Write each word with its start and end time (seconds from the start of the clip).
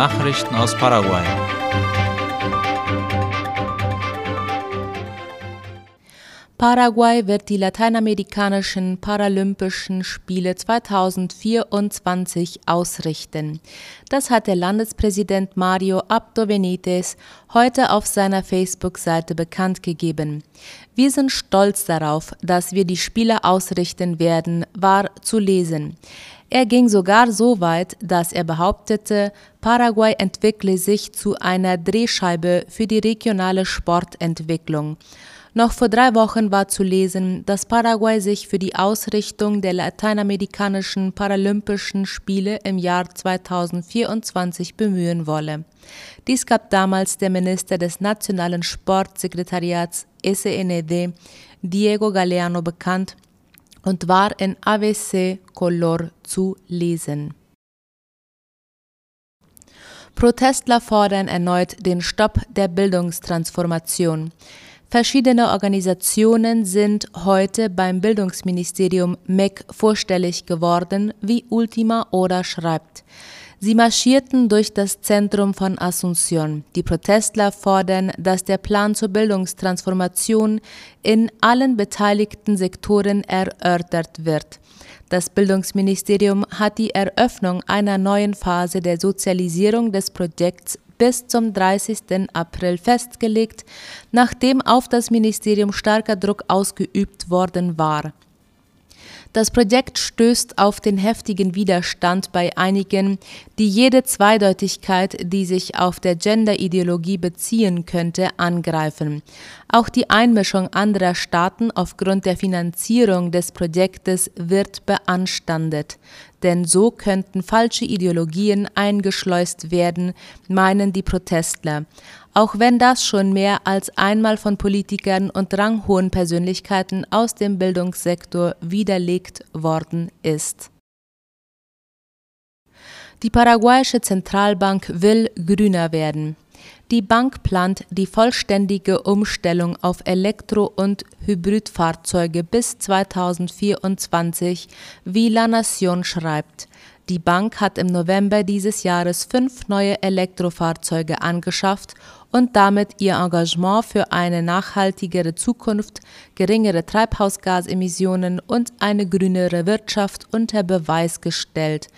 Nachrichten 0.00 0.54
aus 0.54 0.74
Paraguay. 0.78 1.26
Paraguay 6.56 7.26
wird 7.26 7.50
die 7.50 7.58
lateinamerikanischen 7.58 8.96
Paralympischen 9.02 10.02
Spiele 10.02 10.54
2024 10.54 12.60
ausrichten. 12.64 13.60
Das 14.08 14.30
hat 14.30 14.46
der 14.46 14.56
Landespräsident 14.56 15.58
Mario 15.58 15.98
Abdo 16.08 16.46
Benitez 16.46 17.18
heute 17.52 17.90
auf 17.90 18.06
seiner 18.06 18.42
Facebook-Seite 18.42 19.34
bekannt 19.34 19.82
gegeben. 19.82 20.42
Wir 20.94 21.10
sind 21.10 21.30
stolz 21.30 21.84
darauf, 21.84 22.32
dass 22.40 22.72
wir 22.72 22.86
die 22.86 22.96
Spiele 22.96 23.44
ausrichten 23.44 24.18
werden, 24.18 24.64
war 24.72 25.10
zu 25.20 25.38
lesen. 25.38 25.98
Er 26.52 26.66
ging 26.66 26.88
sogar 26.88 27.30
so 27.30 27.60
weit, 27.60 27.96
dass 28.02 28.32
er 28.32 28.42
behauptete, 28.42 29.32
Paraguay 29.60 30.16
entwickle 30.18 30.76
sich 30.78 31.12
zu 31.12 31.36
einer 31.36 31.78
Drehscheibe 31.78 32.64
für 32.68 32.88
die 32.88 32.98
regionale 32.98 33.64
Sportentwicklung. 33.64 34.96
Noch 35.54 35.72
vor 35.72 35.88
drei 35.88 36.12
Wochen 36.16 36.50
war 36.50 36.66
zu 36.66 36.82
lesen, 36.82 37.44
dass 37.46 37.66
Paraguay 37.66 38.20
sich 38.20 38.48
für 38.48 38.58
die 38.58 38.74
Ausrichtung 38.74 39.60
der 39.62 39.74
lateinamerikanischen 39.74 41.12
Paralympischen 41.12 42.04
Spiele 42.04 42.58
im 42.64 42.78
Jahr 42.78 43.08
2024 43.08 44.74
bemühen 44.74 45.28
wolle. 45.28 45.64
Dies 46.26 46.46
gab 46.46 46.70
damals 46.70 47.16
der 47.16 47.30
Minister 47.30 47.78
des 47.78 48.00
Nationalen 48.00 48.64
Sportsekretariats 48.64 50.06
SND, 50.24 51.12
Diego 51.62 52.12
Galeano, 52.12 52.62
bekannt 52.62 53.16
und 53.82 54.08
war 54.08 54.38
in 54.40 54.56
ABC 54.60 55.38
Color 55.54 56.10
zu 56.22 56.56
lesen. 56.66 57.34
Protestler 60.14 60.80
fordern 60.80 61.28
erneut 61.28 61.76
den 61.84 62.02
Stopp 62.02 62.40
der 62.50 62.68
Bildungstransformation. 62.68 64.32
Verschiedene 64.90 65.50
Organisationen 65.50 66.64
sind 66.64 67.06
heute 67.24 67.70
beim 67.70 68.00
Bildungsministerium 68.00 69.16
MEC 69.26 69.64
vorstellig 69.70 70.46
geworden, 70.46 71.14
wie 71.20 71.44
Ultima 71.48 72.08
Hora 72.10 72.42
schreibt. 72.42 73.04
Sie 73.62 73.74
marschierten 73.74 74.48
durch 74.48 74.72
das 74.72 75.02
Zentrum 75.02 75.52
von 75.52 75.76
Asunción. 75.76 76.62
Die 76.74 76.82
Protestler 76.82 77.52
fordern, 77.52 78.10
dass 78.16 78.42
der 78.42 78.56
Plan 78.56 78.94
zur 78.94 79.08
Bildungstransformation 79.08 80.62
in 81.02 81.30
allen 81.42 81.76
beteiligten 81.76 82.56
Sektoren 82.56 83.22
erörtert 83.24 84.24
wird. 84.24 84.60
Das 85.10 85.28
Bildungsministerium 85.28 86.46
hat 86.48 86.78
die 86.78 86.94
Eröffnung 86.94 87.62
einer 87.66 87.98
neuen 87.98 88.32
Phase 88.32 88.80
der 88.80 88.98
Sozialisierung 88.98 89.92
des 89.92 90.10
Projekts 90.10 90.78
bis 90.96 91.26
zum 91.26 91.52
30. 91.52 92.30
April 92.32 92.78
festgelegt, 92.78 93.66
nachdem 94.10 94.62
auf 94.62 94.88
das 94.88 95.10
Ministerium 95.10 95.74
starker 95.74 96.16
Druck 96.16 96.44
ausgeübt 96.48 97.28
worden 97.28 97.78
war. 97.78 98.14
Das 99.32 99.52
Projekt 99.52 99.96
stößt 99.98 100.58
auf 100.58 100.80
den 100.80 100.98
heftigen 100.98 101.54
Widerstand 101.54 102.32
bei 102.32 102.56
einigen, 102.56 103.18
die 103.60 103.68
jede 103.68 104.02
Zweideutigkeit, 104.02 105.16
die 105.22 105.44
sich 105.44 105.78
auf 105.78 106.00
der 106.00 106.16
Gender-Ideologie 106.16 107.16
beziehen 107.16 107.86
könnte, 107.86 108.30
angreifen. 108.38 109.22
Auch 109.68 109.88
die 109.88 110.10
Einmischung 110.10 110.66
anderer 110.72 111.14
Staaten 111.14 111.70
aufgrund 111.70 112.26
der 112.26 112.36
Finanzierung 112.36 113.30
des 113.30 113.52
Projektes 113.52 114.32
wird 114.34 114.84
beanstandet. 114.84 115.98
Denn 116.42 116.64
so 116.64 116.90
könnten 116.90 117.44
falsche 117.44 117.84
Ideologien 117.84 118.68
eingeschleust 118.74 119.70
werden, 119.70 120.12
meinen 120.48 120.92
die 120.92 121.02
Protestler 121.02 121.84
auch 122.34 122.58
wenn 122.58 122.78
das 122.78 123.04
schon 123.04 123.32
mehr 123.32 123.66
als 123.66 123.96
einmal 123.96 124.36
von 124.36 124.56
Politikern 124.56 125.30
und 125.30 125.56
ranghohen 125.56 126.10
Persönlichkeiten 126.10 127.04
aus 127.10 127.34
dem 127.34 127.58
Bildungssektor 127.58 128.56
widerlegt 128.60 129.44
worden 129.52 130.10
ist. 130.22 130.70
Die 133.22 133.30
paraguayische 133.30 134.00
Zentralbank 134.00 134.90
will 134.94 135.30
grüner 135.34 135.92
werden. 135.92 136.36
Die 136.90 137.02
Bank 137.02 137.42
plant 137.42 137.84
die 137.90 138.06
vollständige 138.06 139.02
Umstellung 139.02 139.76
auf 139.80 139.98
Elektro- 140.06 140.72
und 140.74 141.04
Hybridfahrzeuge 141.24 142.42
bis 142.42 142.78
2024, 142.78 144.66
wie 145.04 145.28
La 145.28 145.46
Nation 145.46 146.02
schreibt. 146.02 146.66
Die 147.08 147.18
Bank 147.18 147.60
hat 147.60 147.76
im 147.76 147.88
November 147.88 148.42
dieses 148.42 148.82
Jahres 148.82 149.24
fünf 149.24 149.68
neue 149.68 150.02
Elektrofahrzeuge 150.02 151.22
angeschafft 151.22 151.94
und 152.32 152.56
damit 152.56 153.00
ihr 153.00 153.14
Engagement 153.14 153.84
für 153.84 154.12
eine 154.12 154.42
nachhaltigere 154.42 155.34
Zukunft, 155.34 156.00
geringere 156.34 156.86
Treibhausgasemissionen 156.86 158.40
und 158.40 158.72
eine 158.78 159.06
grünere 159.06 159.66
Wirtschaft 159.66 160.26
unter 160.32 160.62
Beweis 160.62 161.20
gestellt. 161.20 161.88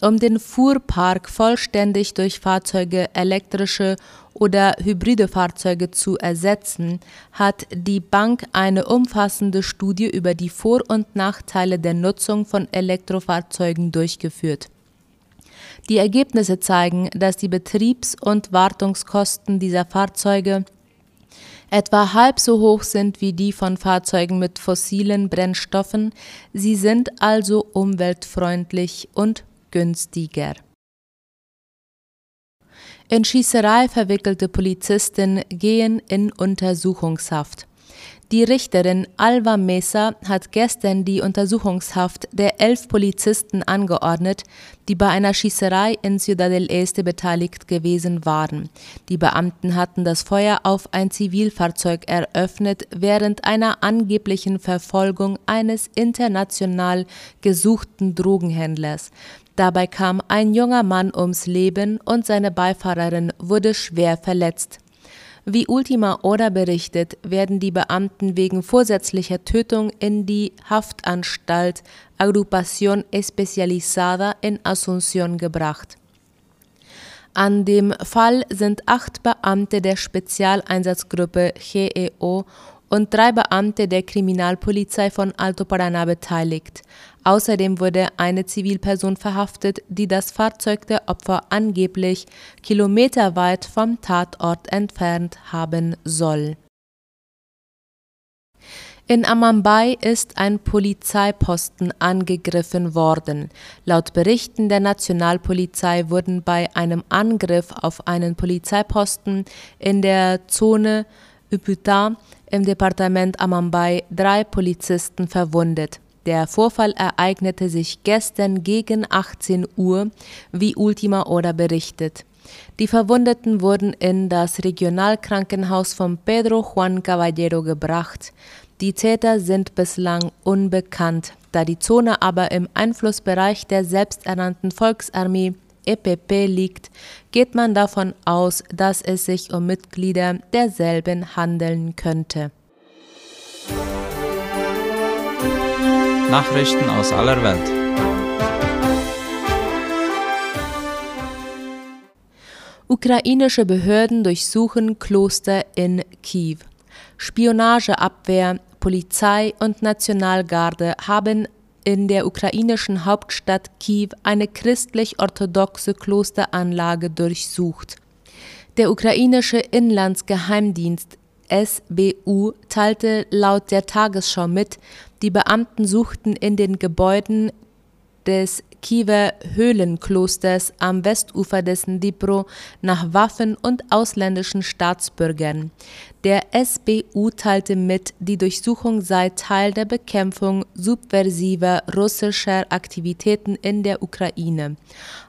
Um 0.00 0.18
den 0.18 0.38
Fuhrpark 0.38 1.28
vollständig 1.28 2.14
durch 2.14 2.38
Fahrzeuge, 2.38 3.08
elektrische 3.14 3.96
oder 4.32 4.76
hybride 4.80 5.26
Fahrzeuge 5.26 5.90
zu 5.90 6.16
ersetzen, 6.18 7.00
hat 7.32 7.66
die 7.72 7.98
Bank 7.98 8.44
eine 8.52 8.86
umfassende 8.86 9.64
Studie 9.64 10.08
über 10.08 10.34
die 10.34 10.50
Vor- 10.50 10.84
und 10.88 11.16
Nachteile 11.16 11.80
der 11.80 11.94
Nutzung 11.94 12.46
von 12.46 12.68
Elektrofahrzeugen 12.70 13.90
durchgeführt. 13.90 14.68
Die 15.88 15.98
Ergebnisse 15.98 16.60
zeigen, 16.60 17.08
dass 17.14 17.36
die 17.36 17.48
Betriebs- 17.48 18.16
und 18.20 18.52
Wartungskosten 18.52 19.58
dieser 19.58 19.84
Fahrzeuge 19.84 20.64
etwa 21.70 22.14
halb 22.14 22.40
so 22.40 22.58
hoch 22.60 22.82
sind 22.82 23.20
wie 23.20 23.32
die 23.32 23.52
von 23.52 23.76
Fahrzeugen 23.76 24.38
mit 24.38 24.58
fossilen 24.58 25.28
Brennstoffen, 25.28 26.12
sie 26.52 26.76
sind 26.76 27.20
also 27.20 27.64
umweltfreundlich 27.72 29.08
und 29.14 29.44
günstiger. 29.70 30.54
In 33.10 33.24
Schießerei 33.24 33.88
verwickelte 33.88 34.48
Polizisten 34.48 35.42
gehen 35.48 36.00
in 36.08 36.32
Untersuchungshaft. 36.32 37.67
Die 38.30 38.44
Richterin 38.44 39.06
Alva 39.16 39.56
Mesa 39.56 40.14
hat 40.28 40.52
gestern 40.52 41.06
die 41.06 41.22
Untersuchungshaft 41.22 42.28
der 42.30 42.60
elf 42.60 42.86
Polizisten 42.86 43.62
angeordnet, 43.62 44.42
die 44.86 44.94
bei 44.96 45.08
einer 45.08 45.32
Schießerei 45.32 45.94
in 46.02 46.18
Ciudad 46.18 46.50
del 46.50 46.70
Este 46.70 47.02
beteiligt 47.02 47.68
gewesen 47.68 48.26
waren. 48.26 48.68
Die 49.08 49.16
Beamten 49.16 49.76
hatten 49.76 50.04
das 50.04 50.24
Feuer 50.24 50.60
auf 50.64 50.92
ein 50.92 51.10
Zivilfahrzeug 51.10 52.06
eröffnet 52.06 52.86
während 52.94 53.46
einer 53.46 53.82
angeblichen 53.82 54.58
Verfolgung 54.58 55.38
eines 55.46 55.88
international 55.94 57.06
gesuchten 57.40 58.14
Drogenhändlers. 58.14 59.10
Dabei 59.56 59.86
kam 59.86 60.20
ein 60.28 60.52
junger 60.52 60.82
Mann 60.82 61.14
ums 61.16 61.46
Leben 61.46 61.98
und 62.04 62.26
seine 62.26 62.50
Beifahrerin 62.50 63.32
wurde 63.38 63.72
schwer 63.72 64.18
verletzt. 64.18 64.80
Wie 65.50 65.66
Ultima 65.66 66.18
Hora 66.22 66.50
berichtet, 66.50 67.16
werden 67.22 67.58
die 67.58 67.70
Beamten 67.70 68.36
wegen 68.36 68.62
vorsätzlicher 68.62 69.46
Tötung 69.46 69.90
in 69.98 70.26
die 70.26 70.52
Haftanstalt 70.68 71.82
Agrupación 72.18 73.06
Especializada 73.12 74.34
in 74.42 74.58
Asunción 74.58 75.38
gebracht. 75.38 75.96
An 77.32 77.64
dem 77.64 77.94
Fall 78.04 78.44
sind 78.50 78.82
acht 78.84 79.22
Beamte 79.22 79.80
der 79.80 79.96
Spezialeinsatzgruppe 79.96 81.54
GEO 81.56 82.44
und 82.90 83.14
drei 83.14 83.32
Beamte 83.32 83.88
der 83.88 84.02
Kriminalpolizei 84.02 85.10
von 85.10 85.32
Alto 85.38 85.64
Paraná 85.64 86.04
beteiligt. 86.04 86.82
Außerdem 87.24 87.80
wurde 87.80 88.08
eine 88.16 88.46
Zivilperson 88.46 89.16
verhaftet, 89.16 89.80
die 89.88 90.08
das 90.08 90.30
Fahrzeug 90.30 90.86
der 90.86 91.02
Opfer 91.08 91.42
angeblich 91.50 92.26
kilometerweit 92.62 93.64
vom 93.64 94.00
Tatort 94.00 94.72
entfernt 94.72 95.52
haben 95.52 95.96
soll. 96.04 96.56
In 99.10 99.24
Amambay 99.24 99.96
ist 99.98 100.36
ein 100.36 100.58
Polizeiposten 100.58 101.94
angegriffen 101.98 102.94
worden. 102.94 103.48
Laut 103.86 104.12
Berichten 104.12 104.68
der 104.68 104.80
Nationalpolizei 104.80 106.10
wurden 106.10 106.42
bei 106.42 106.68
einem 106.76 107.02
Angriff 107.08 107.72
auf 107.72 108.06
einen 108.06 108.36
Polizeiposten 108.36 109.46
in 109.78 110.02
der 110.02 110.46
Zone 110.46 111.06
Uputa 111.50 112.16
im 112.50 112.66
Departement 112.66 113.40
Amambay 113.40 114.04
drei 114.10 114.44
Polizisten 114.44 115.26
verwundet. 115.26 116.00
Der 116.28 116.46
Vorfall 116.46 116.92
ereignete 116.92 117.70
sich 117.70 118.02
gestern 118.04 118.62
gegen 118.62 119.06
18 119.08 119.66
Uhr, 119.78 120.10
wie 120.52 120.76
Ultima 120.76 121.24
Hora 121.24 121.52
berichtet. 121.52 122.26
Die 122.78 122.86
Verwundeten 122.86 123.62
wurden 123.62 123.94
in 123.94 124.28
das 124.28 124.62
Regionalkrankenhaus 124.62 125.94
von 125.94 126.18
Pedro 126.18 126.60
Juan 126.60 127.02
Caballero 127.02 127.62
gebracht. 127.62 128.34
Die 128.82 128.92
Täter 128.92 129.40
sind 129.40 129.74
bislang 129.74 130.30
unbekannt, 130.44 131.32
da 131.52 131.64
die 131.64 131.78
Zone 131.78 132.20
aber 132.20 132.50
im 132.50 132.68
Einflussbereich 132.74 133.66
der 133.66 133.86
selbsternannten 133.86 134.70
Volksarmee 134.70 135.54
EPP 135.86 136.44
liegt, 136.46 136.90
geht 137.30 137.54
man 137.54 137.72
davon 137.72 138.12
aus, 138.26 138.62
dass 138.70 139.00
es 139.00 139.24
sich 139.24 139.50
um 139.54 139.64
Mitglieder 139.64 140.34
derselben 140.52 141.36
handeln 141.36 141.96
könnte. 141.96 142.50
Nachrichten 146.30 146.90
aus 146.90 147.10
aller 147.10 147.42
Welt. 147.42 147.70
Ukrainische 152.86 153.64
Behörden 153.64 154.24
durchsuchen 154.24 154.98
Kloster 154.98 155.64
in 155.74 156.02
Kiew. 156.22 156.58
Spionageabwehr, 157.16 158.60
Polizei 158.78 159.54
und 159.58 159.80
Nationalgarde 159.80 160.94
haben 161.06 161.48
in 161.84 162.08
der 162.08 162.26
ukrainischen 162.26 163.06
Hauptstadt 163.06 163.70
Kiew 163.80 164.10
eine 164.22 164.48
christlich-orthodoxe 164.48 165.94
Klosteranlage 165.94 167.08
durchsucht. 167.08 167.96
Der 168.76 168.90
ukrainische 168.90 169.58
Inlandsgeheimdienst 169.58 171.17
SBU 171.50 172.52
teilte 172.68 173.26
laut 173.30 173.70
der 173.70 173.86
Tagesschau 173.86 174.48
mit, 174.48 174.78
die 175.22 175.30
Beamten 175.30 175.86
suchten 175.86 176.34
in 176.34 176.56
den 176.56 176.78
Gebäuden 176.78 177.50
des 178.26 178.62
Kiewer 178.82 179.32
Höhlenklosters 179.54 180.72
am 180.78 181.04
Westufer 181.04 181.62
des 181.62 181.82
Dnipro 181.82 182.46
nach 182.80 183.12
Waffen 183.12 183.56
und 183.56 183.82
ausländischen 183.90 184.62
Staatsbürgern. 184.62 185.70
Der 186.24 186.42
SBU 186.52 187.30
teilte 187.30 187.76
mit, 187.76 188.14
die 188.18 188.36
Durchsuchung 188.36 189.00
sei 189.00 189.30
Teil 189.30 189.72
der 189.72 189.84
Bekämpfung 189.84 190.64
subversiver 190.74 191.82
russischer 191.94 192.66
Aktivitäten 192.70 193.56
in 193.56 193.82
der 193.82 194.02
Ukraine. 194.02 194.76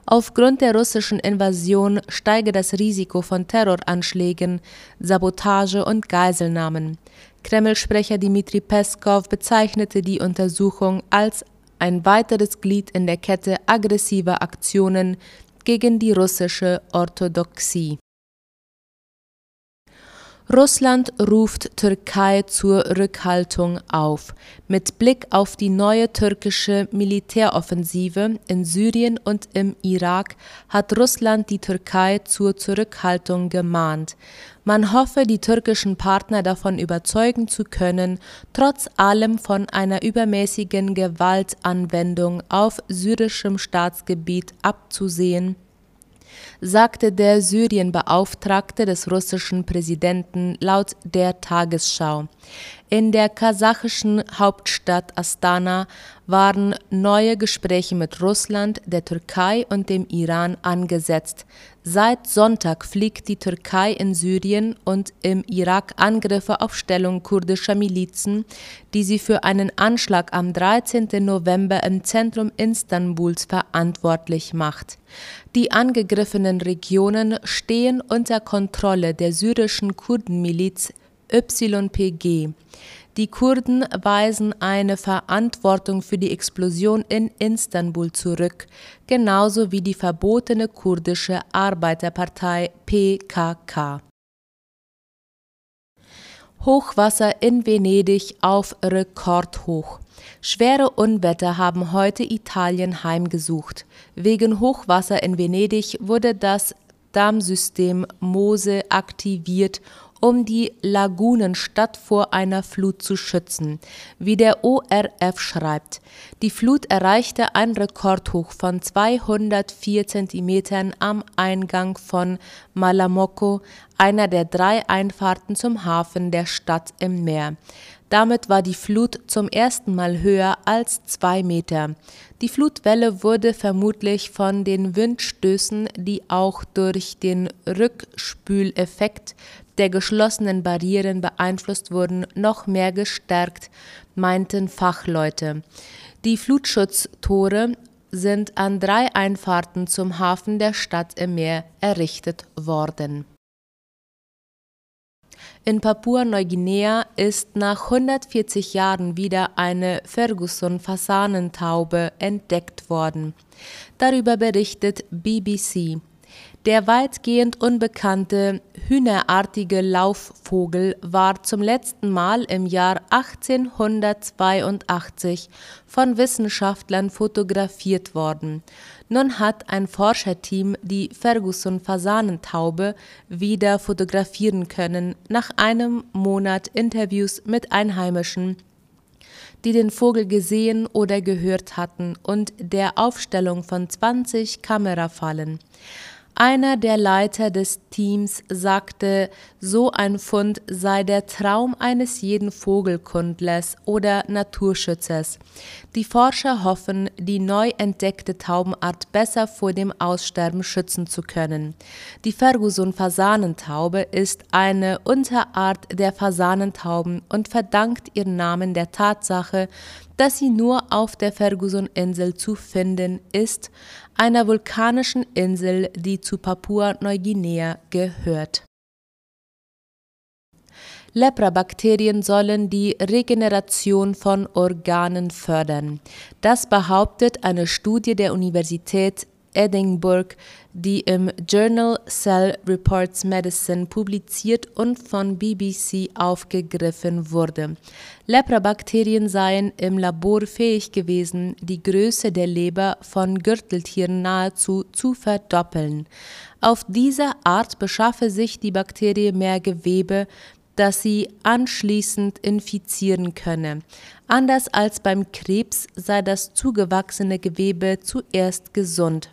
Aufgrund 0.06 0.60
der 0.60 0.74
russischen 0.74 1.18
Invasion 1.20 2.00
steige 2.08 2.52
das 2.52 2.72
Risiko 2.74 3.22
von 3.22 3.46
Terroranschlägen, 3.46 4.60
Sabotage 4.98 5.84
und 5.84 6.08
Geiselnahmen. 6.08 6.98
Kreml-Sprecher 7.42 8.18
Dmitri 8.18 8.60
Peskov 8.60 9.28
bezeichnete 9.28 10.02
die 10.02 10.20
Untersuchung 10.20 11.02
als 11.10 11.44
ein 11.80 12.04
weiteres 12.04 12.60
Glied 12.60 12.90
in 12.90 13.06
der 13.06 13.16
Kette 13.16 13.56
aggressiver 13.66 14.42
Aktionen 14.42 15.16
gegen 15.64 15.98
die 15.98 16.12
russische 16.12 16.82
Orthodoxie. 16.92 17.98
Russland 20.52 21.12
ruft 21.20 21.76
Türkei 21.76 22.42
zur 22.42 22.98
Rückhaltung 22.98 23.78
auf. 23.88 24.34
Mit 24.66 24.98
Blick 24.98 25.28
auf 25.30 25.54
die 25.54 25.68
neue 25.68 26.12
türkische 26.12 26.88
Militäroffensive 26.90 28.40
in 28.48 28.64
Syrien 28.64 29.20
und 29.22 29.48
im 29.52 29.76
Irak 29.82 30.34
hat 30.68 30.98
Russland 30.98 31.50
die 31.50 31.60
Türkei 31.60 32.18
zur 32.24 32.56
Zurückhaltung 32.56 33.48
gemahnt. 33.48 34.16
Man 34.64 34.92
hoffe, 34.92 35.22
die 35.22 35.38
türkischen 35.38 35.94
Partner 35.94 36.42
davon 36.42 36.80
überzeugen 36.80 37.46
zu 37.46 37.62
können, 37.62 38.18
trotz 38.52 38.88
allem 38.96 39.38
von 39.38 39.68
einer 39.68 40.02
übermäßigen 40.02 40.94
Gewaltanwendung 40.94 42.42
auf 42.48 42.82
syrischem 42.88 43.56
Staatsgebiet 43.56 44.52
abzusehen 44.62 45.54
sagte 46.60 47.12
der 47.12 47.42
Syrienbeauftragte 47.42 48.84
des 48.84 49.10
russischen 49.10 49.64
Präsidenten 49.64 50.56
laut 50.60 50.92
der 51.04 51.40
Tagesschau. 51.40 52.28
In 52.88 53.12
der 53.12 53.28
kasachischen 53.28 54.24
Hauptstadt 54.38 55.16
Astana 55.16 55.86
waren 56.26 56.74
neue 56.90 57.36
Gespräche 57.36 57.94
mit 57.94 58.20
Russland, 58.20 58.80
der 58.84 59.04
Türkei 59.04 59.66
und 59.68 59.88
dem 59.88 60.06
Iran 60.08 60.56
angesetzt. 60.62 61.46
Seit 61.82 62.26
Sonntag 62.26 62.84
fliegt 62.84 63.28
die 63.28 63.36
Türkei 63.36 63.92
in 63.92 64.14
Syrien 64.14 64.76
und 64.84 65.14
im 65.22 65.42
Irak 65.48 65.94
Angriffe 65.96 66.60
auf 66.60 66.76
Stellung 66.76 67.22
kurdischer 67.22 67.74
Milizen, 67.74 68.44
die 68.92 69.02
sie 69.02 69.18
für 69.18 69.44
einen 69.44 69.72
Anschlag 69.76 70.34
am 70.34 70.52
13. 70.52 71.08
November 71.24 71.82
im 71.82 72.04
Zentrum 72.04 72.52
Istanbuls 72.58 73.46
verantwortlich 73.46 74.52
macht. 74.52 74.98
Die 75.54 75.72
angegriffenen 75.72 76.60
Regionen 76.60 77.38
stehen 77.44 78.02
unter 78.02 78.40
Kontrolle 78.40 79.14
der 79.14 79.32
syrischen 79.32 79.96
Kurdenmiliz 79.96 80.92
YPG. 81.32 82.50
Die 83.16 83.26
Kurden 83.26 83.84
weisen 84.02 84.54
eine 84.60 84.96
Verantwortung 84.96 86.00
für 86.00 86.16
die 86.16 86.30
Explosion 86.30 87.04
in 87.08 87.28
Istanbul 87.40 88.12
zurück, 88.12 88.68
genauso 89.08 89.72
wie 89.72 89.80
die 89.80 89.94
verbotene 89.94 90.68
kurdische 90.68 91.40
Arbeiterpartei 91.52 92.70
PKK. 92.86 94.00
Hochwasser 96.64 97.42
in 97.42 97.66
Venedig 97.66 98.36
auf 98.42 98.76
Rekordhoch. 98.84 99.98
Schwere 100.40 100.90
Unwetter 100.90 101.58
haben 101.58 101.92
heute 101.92 102.22
Italien 102.22 103.02
heimgesucht. 103.02 103.86
Wegen 104.14 104.60
Hochwasser 104.60 105.22
in 105.22 105.36
Venedig 105.36 105.96
wurde 106.00 106.34
das 106.34 106.74
Dammsystem 107.12 108.06
Mose 108.20 108.82
aktiviert 108.88 109.80
um 110.20 110.44
die 110.44 110.72
Lagunenstadt 110.82 111.96
vor 111.96 112.32
einer 112.32 112.62
Flut 112.62 113.02
zu 113.02 113.16
schützen. 113.16 113.80
Wie 114.18 114.36
der 114.36 114.64
ORF 114.64 115.40
schreibt, 115.40 116.00
die 116.42 116.50
Flut 116.50 116.86
erreichte 116.86 117.54
ein 117.54 117.72
Rekordhoch 117.72 118.52
von 118.52 118.82
204 118.82 120.06
Zentimetern 120.06 120.94
am 120.98 121.24
Eingang 121.36 121.98
von 121.98 122.38
Malamocco, 122.74 123.62
einer 123.98 124.28
der 124.28 124.44
drei 124.44 124.88
Einfahrten 124.88 125.56
zum 125.56 125.84
Hafen 125.84 126.30
der 126.30 126.46
Stadt 126.46 126.94
im 127.00 127.24
Meer. 127.24 127.56
Damit 128.10 128.48
war 128.48 128.60
die 128.60 128.74
Flut 128.74 129.20
zum 129.28 129.48
ersten 129.48 129.94
Mal 129.94 130.20
höher 130.20 130.58
als 130.64 131.04
zwei 131.06 131.44
Meter. 131.44 131.94
Die 132.42 132.48
Flutwelle 132.48 133.22
wurde 133.22 133.54
vermutlich 133.54 134.30
von 134.30 134.64
den 134.64 134.96
Windstößen, 134.96 135.88
die 135.96 136.22
auch 136.28 136.64
durch 136.64 137.18
den 137.18 137.48
Rückspüleffekt 137.68 139.36
der 139.80 139.90
geschlossenen 139.90 140.62
Barrieren 140.62 141.20
beeinflusst 141.22 141.90
wurden, 141.90 142.26
noch 142.34 142.66
mehr 142.66 142.92
gestärkt, 142.92 143.70
meinten 144.14 144.68
Fachleute. 144.68 145.62
Die 146.22 146.36
Flutschutztore 146.36 147.72
sind 148.10 148.58
an 148.58 148.78
drei 148.78 149.14
Einfahrten 149.14 149.86
zum 149.86 150.18
Hafen 150.18 150.58
der 150.58 150.74
Stadt 150.74 151.18
im 151.18 151.34
Meer 151.34 151.64
errichtet 151.80 152.44
worden. 152.56 153.24
In 155.64 155.80
Papua-Neuguinea 155.80 157.06
ist 157.16 157.56
nach 157.56 157.84
140 157.84 158.74
Jahren 158.74 159.16
wieder 159.16 159.56
eine 159.56 160.02
Ferguson-Fasanentaube 160.04 162.12
entdeckt 162.18 162.90
worden. 162.90 163.32
Darüber 163.96 164.36
berichtet 164.36 165.06
BBC. 165.10 166.02
Der 166.66 166.86
weitgehend 166.86 167.62
unbekannte 167.62 168.60
hühnerartige 168.86 169.80
Laufvogel 169.80 170.94
war 171.00 171.42
zum 171.42 171.62
letzten 171.62 172.10
Mal 172.10 172.44
im 172.44 172.66
Jahr 172.66 173.00
1882 173.08 175.48
von 175.86 176.18
Wissenschaftlern 176.18 177.08
fotografiert 177.08 178.14
worden. 178.14 178.62
Nun 179.08 179.38
hat 179.38 179.70
ein 179.70 179.86
Forscherteam 179.86 180.76
die 180.82 181.08
Ferguson-Fasanentaube 181.18 182.94
wieder 183.30 183.78
fotografieren 183.78 184.68
können, 184.68 185.14
nach 185.30 185.48
einem 185.56 186.04
Monat 186.12 186.68
Interviews 186.68 187.40
mit 187.46 187.72
Einheimischen 187.72 188.58
die 189.64 189.72
den 189.72 189.90
Vogel 189.90 190.26
gesehen 190.26 190.86
oder 190.86 191.20
gehört 191.20 191.76
hatten 191.76 192.14
und 192.22 192.54
der 192.58 192.96
Aufstellung 192.96 193.62
von 193.62 193.90
20 193.90 194.62
Kamerafallen. 194.62 195.58
Einer 196.34 196.76
der 196.76 196.96
Leiter 196.96 197.50
des 197.50 197.80
Teams 197.90 198.42
sagte, 198.48 199.28
so 199.60 199.90
ein 199.90 200.18
Fund 200.18 200.62
sei 200.66 201.04
der 201.04 201.26
Traum 201.26 201.76
eines 201.78 202.22
jeden 202.22 202.50
Vogelkundlers 202.50 203.76
oder 203.84 204.24
Naturschützers. 204.26 205.38
Die 205.94 206.04
Forscher 206.04 206.64
hoffen, 206.64 207.10
die 207.18 207.40
neu 207.40 207.72
entdeckte 207.76 208.38
Taubenart 208.38 209.12
besser 209.12 209.48
vor 209.48 209.72
dem 209.72 209.92
Aussterben 209.98 210.62
schützen 210.62 211.06
zu 211.06 211.20
können. 211.20 211.74
Die 212.24 212.32
Ferguson-Fasanentaube 212.32 214.00
ist 214.00 214.44
eine 214.50 215.00
Unterart 215.00 215.88
der 215.92 216.12
Fasanentauben 216.12 217.22
und 217.28 217.48
verdankt 217.48 218.12
ihren 218.14 218.36
Namen 218.36 218.72
der 218.72 218.92
Tatsache, 218.92 219.68
dass 220.20 220.36
sie 220.36 220.50
nur 220.50 220.82
auf 220.90 221.16
der 221.16 221.32
Ferguson-Insel 221.32 222.34
zu 222.34 222.54
finden 222.54 223.20
ist, 223.32 223.70
einer 224.14 224.46
vulkanischen 224.46 225.24
Insel, 225.32 225.88
die 225.96 226.20
zu 226.20 226.36
Papua-Neuguinea 226.36 227.78
gehört. 227.88 228.64
Lepra-Bakterien 231.14 232.20
sollen 232.20 232.68
die 232.68 232.98
Regeneration 233.00 234.14
von 234.14 234.46
Organen 234.52 235.30
fördern. 235.30 236.00
Das 236.42 236.68
behauptet 236.68 237.42
eine 237.42 237.66
Studie 237.66 238.14
der 238.14 238.34
Universität 238.34 239.26
Edinburgh, 239.54 240.36
die 240.72 241.00
im 241.00 241.30
Journal 241.48 241.98
Cell 242.06 242.56
Reports 242.66 243.24
Medicine 243.24 243.86
publiziert 243.86 244.66
und 244.76 244.98
von 244.98 245.38
BBC 245.38 246.08
aufgegriffen 246.14 247.30
wurde. 247.30 247.76
Leprabakterien 248.26 249.28
seien 249.28 249.72
im 249.76 249.98
Labor 249.98 250.46
fähig 250.46 250.92
gewesen, 250.92 251.56
die 251.60 251.82
Größe 251.82 252.30
der 252.30 252.46
Leber 252.46 252.98
von 253.00 253.38
Gürteltieren 253.38 254.22
nahezu 254.22 254.84
zu 254.92 255.14
verdoppeln. 255.14 256.06
Auf 256.60 256.84
diese 256.86 257.32
Art 257.42 257.78
beschaffe 257.78 258.30
sich 258.30 258.60
die 258.60 258.70
Bakterie 258.70 259.32
mehr 259.32 259.60
Gewebe, 259.60 260.26
das 260.76 261.02
sie 261.02 261.28
anschließend 261.42 262.38
infizieren 262.38 263.34
könne. 263.34 263.80
Anders 264.28 264.68
als 264.68 265.00
beim 265.00 265.30
Krebs 265.32 265.86
sei 265.96 266.22
das 266.22 266.54
zugewachsene 266.54 267.38
Gewebe 267.38 267.98
zuerst 268.00 268.72
gesund. 268.72 269.28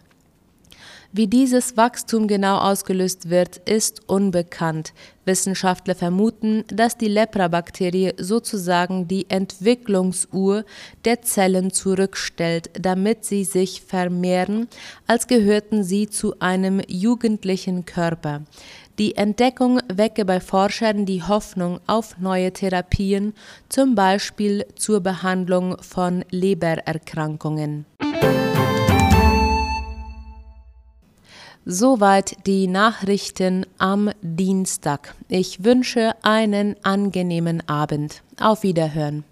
Wie 1.14 1.28
dieses 1.28 1.78
Wachstum 1.78 2.28
genau 2.28 2.58
ausgelöst 2.58 3.30
wird, 3.30 3.58
ist 3.58 4.08
unbekannt. 4.08 4.94
Wissenschaftler 5.26 5.96
vermuten, 5.96 6.64
dass 6.68 6.98
die 6.98 7.08
Lepra-Bakterie 7.08 8.14
sozusagen 8.18 9.08
die 9.08 9.30
Entwicklungsuhr 9.30 10.66
der 11.06 11.22
Zellen 11.22 11.72
zurückstellt, 11.72 12.70
damit 12.80 13.26
sie 13.26 13.44
sich 13.44 13.82
vermehren, 13.82 14.68
als 15.06 15.28
gehörten 15.28 15.84
sie 15.84 16.10
zu 16.10 16.40
einem 16.40 16.82
jugendlichen 16.88 17.86
Körper. 17.86 18.44
Die 19.00 19.16
Entdeckung 19.16 19.80
wecke 19.94 20.26
bei 20.26 20.40
Forschern 20.40 21.06
die 21.06 21.22
Hoffnung 21.22 21.80
auf 21.86 22.18
neue 22.18 22.52
Therapien, 22.52 23.34
zum 23.70 23.94
Beispiel 23.94 24.66
zur 24.76 25.02
Behandlung 25.02 25.78
von 25.82 26.26
Lebererkrankungen. 26.32 27.86
Soweit 31.70 32.48
die 32.48 32.66
Nachrichten 32.66 33.66
am 33.78 34.10
Dienstag. 34.22 35.16
Ich 35.28 35.66
wünsche 35.66 36.16
einen 36.22 36.78
angenehmen 36.82 37.62
Abend. 37.68 38.24
Auf 38.40 38.64
Wiederhören. 38.64 39.26